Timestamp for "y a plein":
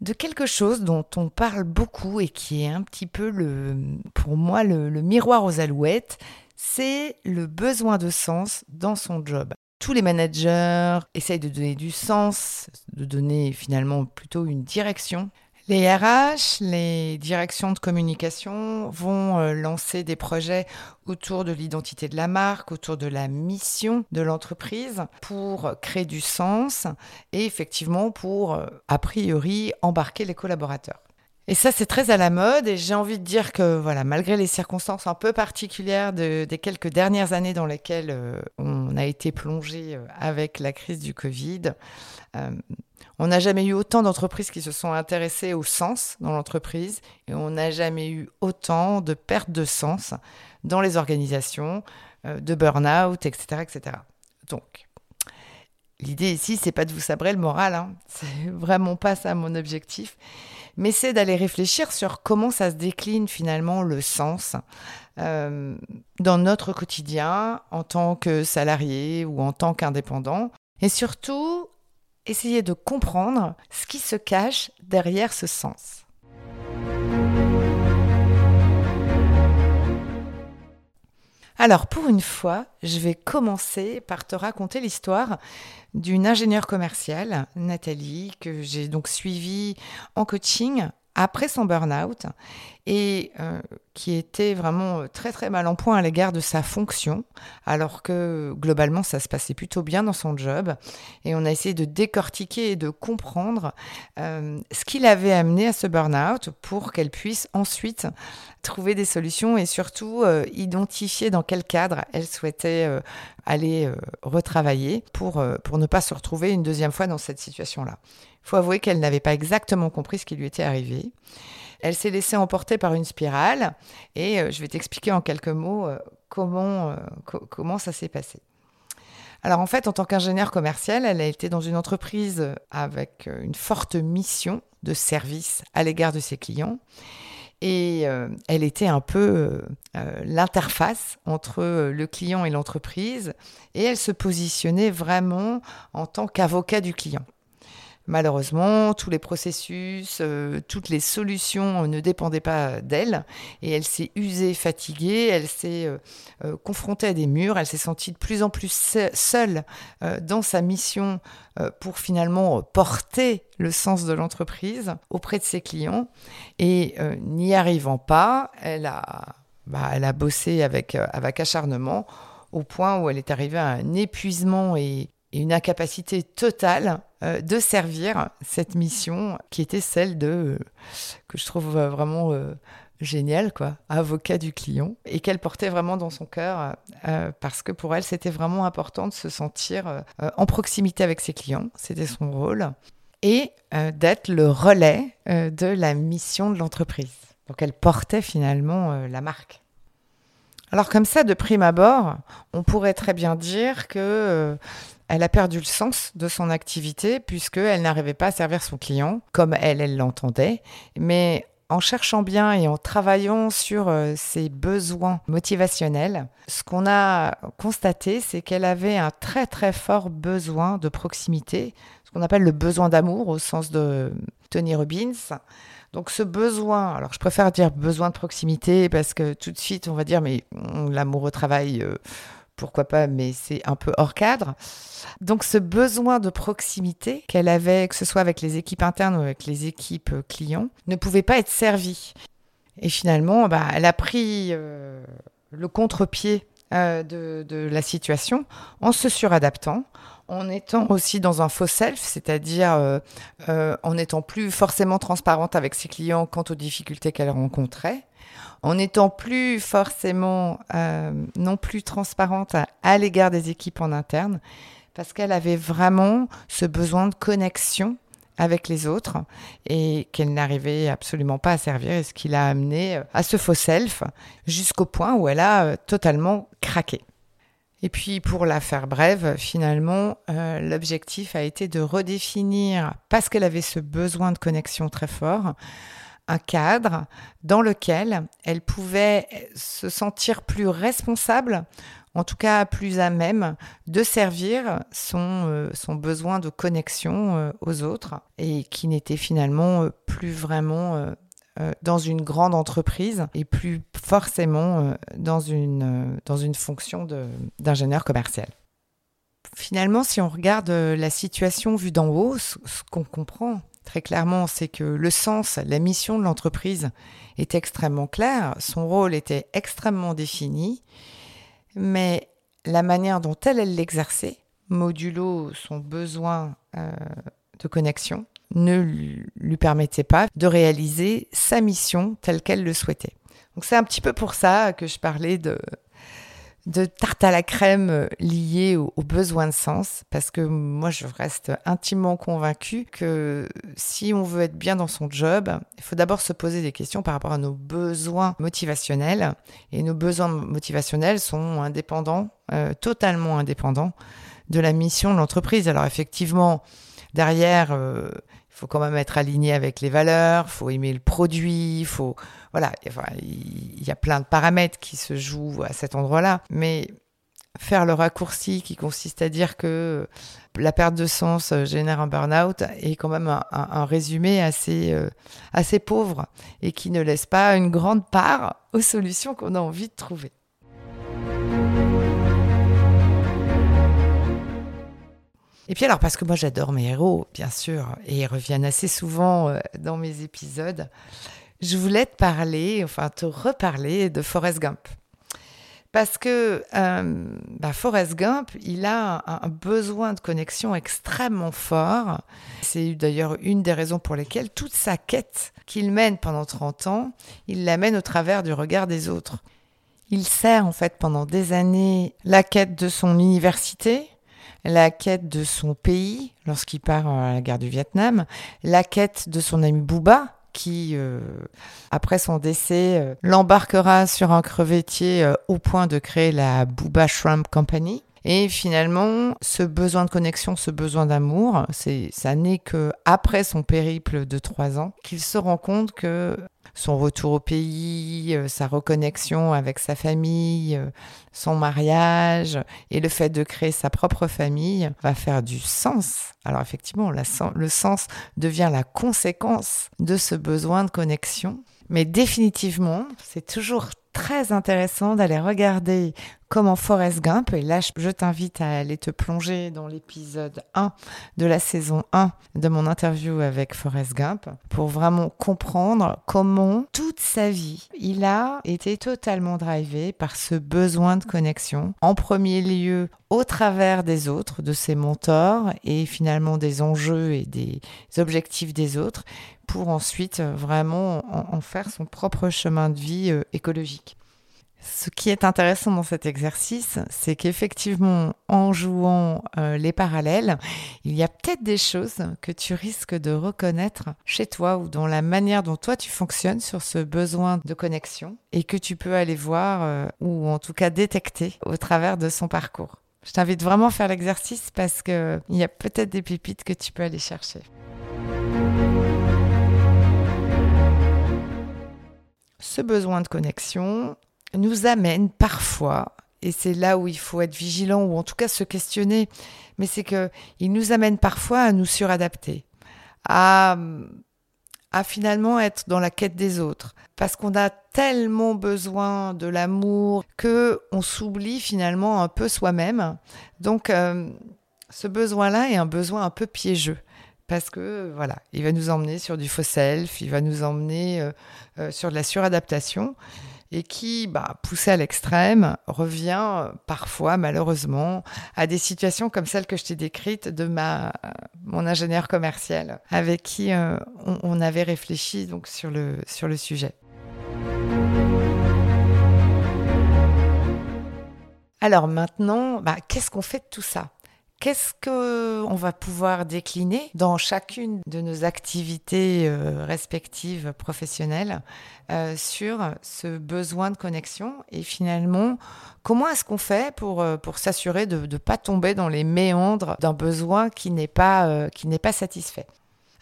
363.82-364.20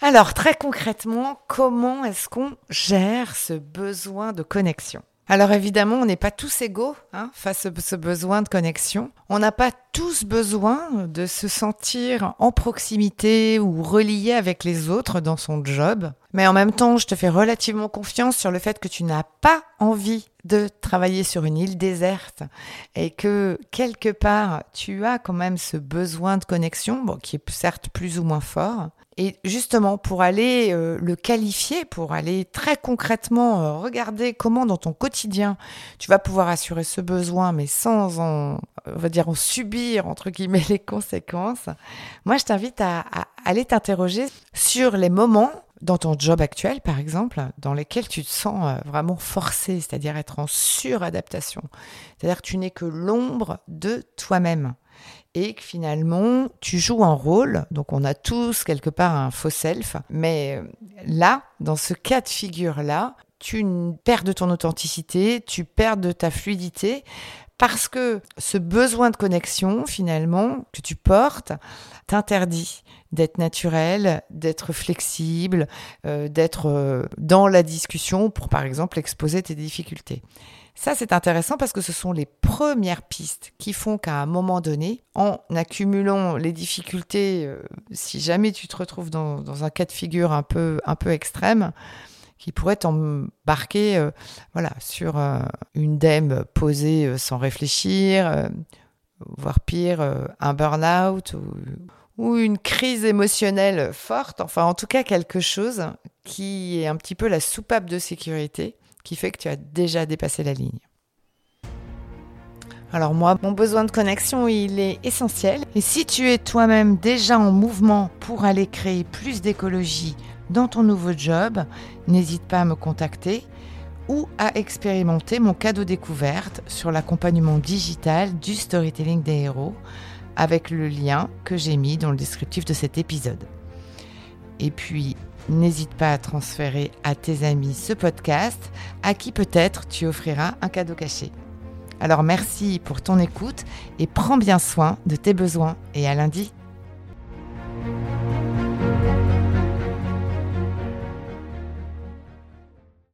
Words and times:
Alors 0.01 0.35
très 0.35 0.55
concrètement, 0.55 1.41
comment 1.49 2.05
est-ce 2.05 2.29
qu'on 2.29 2.53
gère 2.71 3.35
ce 3.35 3.55
besoin 3.55 4.33
de 4.33 4.45
connexion? 4.45 5.03
Alors 5.29 5.53
évidemment, 5.53 5.97
on 5.97 6.05
n'est 6.05 6.17
pas 6.17 6.31
tous 6.31 6.63
égaux 6.63 6.97
hein, 7.13 7.31
face 7.33 7.65
à 7.67 7.71
ce 7.81 7.97
besoin 7.97 8.43
de 8.43 8.49
connexion. 8.49 9.11
On 9.29 9.39
n'a 9.39 9.53
pas 9.53 9.71
tous 9.93 10.25
besoin 10.25 11.07
de 11.07 11.27
se 11.27 11.49
sentir 11.49 12.35
en 12.39 12.51
proximité 12.51 13.59
ou 13.59 13.83
relié 13.83 14.33
avec 14.33 14.65
les 14.65 14.91
autres 14.91 15.21
dans 15.21 15.37
son 15.37 15.65
job. 15.65 16.13
Mais 16.33 16.47
en 16.47 16.53
même 16.53 16.73
temps, 16.73 16.97
je 16.97 17.07
te 17.07 17.15
fais 17.15 17.29
relativement 17.29 17.89
confiance 17.89 18.37
sur 18.37 18.51
le 18.51 18.59
fait 18.59 18.79
que 18.79 18.89
tu 18.89 19.05
n'as 19.05 19.25
pas 19.41 19.63
envie 19.79 20.29
de 20.45 20.69
travailler 20.81 21.23
sur 21.25 21.45
une 21.45 21.59
île 21.59 21.79
déserte 21.79 22.43
et 22.95 23.11
que 23.11 23.59
quelque 23.71 24.11
part, 24.11 24.65
tu 24.73 25.05
as 25.05 25.19
quand 25.19 25.33
même 25.33 25.59
ce 25.59 25.77
besoin 25.77 26.39
de 26.39 26.45
connexion, 26.45 27.03
bon, 27.05 27.17
qui 27.17 27.37
est 27.37 27.51
certes 27.51 27.89
plus 27.91 28.19
ou 28.19 28.25
moins 28.25 28.41
fort. 28.41 28.89
Et 29.19 29.37
justement, 29.45 29.99
pour 29.99 30.23
aller 30.23 30.71
euh, 30.73 30.99
le 31.01 31.17
qualifier, 31.17 31.85
pour 31.85 32.13
aller 32.13 32.47
très 32.47 32.77
concrètement 32.77 33.63
euh, 33.63 33.73
regarder 33.75 34.33
comment 34.33 34.65
dans 34.65 34.79
ton 34.79 34.95
quotidien 34.95 35.59
tu 35.99 36.09
vas 36.09 36.19
pouvoir 36.19 36.49
assurer 36.49 36.83
ce 36.83 37.03
besoin, 37.03 37.53
mais 37.53 37.67
sans 37.67 38.21
en, 38.21 38.59
on 38.87 38.99
va 38.99 39.09
dire, 39.11 39.29
en 39.29 39.35
subir, 39.35 40.09
entre 40.09 40.31
guillemets, 40.31 40.65
les 40.71 40.79
conséquences, 40.79 41.69
moi 42.25 42.39
je 42.39 42.45
t'invite 42.45 42.81
à, 42.81 43.01
à 43.01 43.27
aller 43.45 43.65
t'interroger 43.65 44.27
sur 44.53 44.97
les 44.97 45.11
moments 45.11 45.51
dans 45.81 45.99
ton 45.99 46.17
job 46.17 46.41
actuel, 46.41 46.81
par 46.81 46.99
exemple, 46.99 47.43
dans 47.59 47.75
lesquels 47.75 48.09
tu 48.09 48.23
te 48.23 48.31
sens 48.31 48.65
euh, 48.65 48.89
vraiment 48.89 49.17
forcé, 49.17 49.81
c'est-à-dire 49.81 50.17
être 50.17 50.39
en 50.39 50.47
suradaptation. 50.47 51.63
C'est-à-dire 52.17 52.41
que 52.41 52.47
tu 52.47 52.57
n'es 52.57 52.71
que 52.71 52.85
l'ombre 52.85 53.59
de 53.67 54.05
toi-même 54.17 54.75
et 55.35 55.55
que 55.55 55.63
finalement 55.63 56.49
tu 56.61 56.79
joues 56.79 57.05
un 57.05 57.15
rôle. 57.15 57.67
Donc 57.71 57.93
on 57.93 58.05
a 58.05 58.15
tous 58.15 58.63
quelque 58.65 58.91
part 58.91 59.17
un 59.17 59.31
faux 59.31 59.51
self, 59.51 59.97
mais 60.09 60.63
euh, 60.63 60.69
là, 61.07 61.43
dans 61.59 61.77
ce 61.77 61.95
cas 61.95 62.21
de 62.21 62.29
figure-là, 62.29 63.17
tu 63.43 63.67
perds 64.05 64.23
de 64.23 64.33
ton 64.33 64.49
authenticité, 64.51 65.43
tu 65.45 65.65
perds 65.65 65.97
de 65.97 66.13
ta 66.13 66.31
fluidité 66.31 67.05
parce 67.59 67.89
que 67.89 68.21
ce 68.39 68.57
besoin 68.57 69.11
de 69.11 69.17
connexion 69.17 69.85
finalement 69.85 70.65
que 70.73 70.81
tu 70.81 70.95
portes 70.95 71.53
t'interdit 72.07 72.83
d'être 73.11 73.39
naturel, 73.39 74.23
d'être 74.31 74.73
flexible, 74.73 75.67
euh, 76.07 76.29
d'être 76.29 76.67
euh, 76.67 77.03
dans 77.19 77.49
la 77.49 77.65
discussion 77.65 78.31
pour 78.31 78.49
par 78.49 78.63
exemple 78.63 78.99
exposer 78.99 79.43
tes 79.43 79.57
difficultés. 79.57 80.23
Ça, 80.75 80.95
c'est 80.95 81.13
intéressant 81.13 81.59
parce 81.59 81.73
que 81.73 81.83
ce 81.83 81.93
sont 81.93 82.13
les 82.13 82.25
premières 82.27 83.03
pistes 83.03 83.53
qui 83.59 83.73
font 83.73 83.99
qu'à 83.99 84.23
un 84.23 84.27
moment 84.27 84.61
donné, 84.61 85.03
en 85.15 85.39
accumulant 85.55 86.37
les 86.37 86.53
difficultés, 86.53 87.45
euh, 87.47 87.63
si 87.91 88.21
jamais 88.21 88.53
tu 88.53 88.69
te 88.69 88.77
retrouves 88.77 89.11
dans, 89.11 89.65
un 89.65 89.71
cas 89.71 89.85
de 89.85 89.93
figure 89.93 90.33
un 90.33 90.43
peu, 90.43 90.81
un 90.87 90.97
peu 90.97 91.11
extrême, 91.11 91.73
qui 92.43 92.51
pourrait 92.51 92.75
t'embarquer 92.75 93.97
euh, 93.97 94.11
voilà, 94.53 94.73
sur 94.81 95.17
euh, 95.17 95.39
une 95.75 95.97
dème 95.97 96.45
posée 96.55 97.17
sans 97.17 97.39
réfléchir, 97.39 98.51
voire 99.39 99.61
pire, 99.61 100.01
un 100.41 100.53
burn-out 100.53 101.35
ou, 101.35 101.43
ou 102.19 102.37
une 102.37 102.59
crise 102.59 103.05
émotionnelle 103.05 103.93
forte, 103.93 104.41
enfin 104.41 104.65
en 104.65 104.75
tout 104.75 104.89
cas 104.89 105.05
quelque 105.05 105.39
chose 105.39 105.87
qui 106.25 106.81
est 106.81 106.89
un 106.89 106.97
petit 106.97 107.15
peu 107.15 107.29
la 107.29 107.39
soupape 107.39 107.89
de 107.89 108.01
sécurité 108.01 108.77
qui 109.05 109.15
fait 109.15 109.31
que 109.31 109.39
tu 109.39 109.49
as 109.49 109.57
déjà 109.57 110.05
dépassé 110.05 110.43
la 110.43 110.53
ligne. 110.53 110.81
Alors 112.93 113.15
moi, 113.15 113.39
mon 113.41 113.53
besoin 113.53 113.85
de 113.85 113.91
connexion, 113.91 114.49
il 114.49 114.79
est 114.79 114.99
essentiel. 115.03 115.63
Et 115.75 115.81
si 115.81 116.05
tu 116.05 116.29
es 116.29 116.37
toi-même 116.37 116.97
déjà 116.97 117.39
en 117.39 117.51
mouvement 117.51 118.11
pour 118.21 118.45
aller 118.45 118.67
créer 118.67 119.05
plus 119.05 119.41
d'écologie 119.41 120.15
dans 120.53 120.69
ton 120.69 120.83
nouveau 120.83 121.13
job, 121.17 121.65
n'hésite 122.07 122.43
pas 122.43 122.61
à 122.61 122.65
me 122.65 122.75
contacter 122.75 123.45
ou 124.09 124.29
à 124.39 124.57
expérimenter 124.59 125.41
mon 125.41 125.55
cadeau 125.55 125.85
découverte 125.85 126.63
sur 126.67 126.93
l'accompagnement 126.93 127.59
digital 127.59 128.39
du 128.39 128.55
storytelling 128.55 129.23
des 129.23 129.41
héros 129.43 129.75
avec 130.37 130.71
le 130.71 130.89
lien 130.89 131.29
que 131.45 131.57
j'ai 131.57 131.77
mis 131.77 131.97
dans 131.97 132.11
le 132.11 132.17
descriptif 132.17 132.65
de 132.65 132.75
cet 132.75 132.99
épisode. 132.99 133.45
Et 134.61 134.71
puis, 134.71 135.17
n'hésite 135.49 135.95
pas 135.95 136.13
à 136.13 136.19
transférer 136.19 136.91
à 137.05 137.15
tes 137.15 137.45
amis 137.45 137.75
ce 137.75 137.93
podcast, 137.93 138.71
à 139.03 139.15
qui 139.15 139.33
peut-être 139.33 139.89
tu 139.89 140.07
offriras 140.07 140.55
un 140.61 140.69
cadeau 140.69 140.95
caché. 140.95 141.33
Alors 142.01 142.23
merci 142.23 142.81
pour 142.83 143.01
ton 143.01 143.19
écoute 143.19 143.65
et 143.99 144.07
prends 144.07 144.39
bien 144.39 144.59
soin 144.59 144.99
de 145.07 145.17
tes 145.17 145.35
besoins 145.35 145.77
et 145.95 146.09
à 146.09 146.15
lundi. 146.15 146.53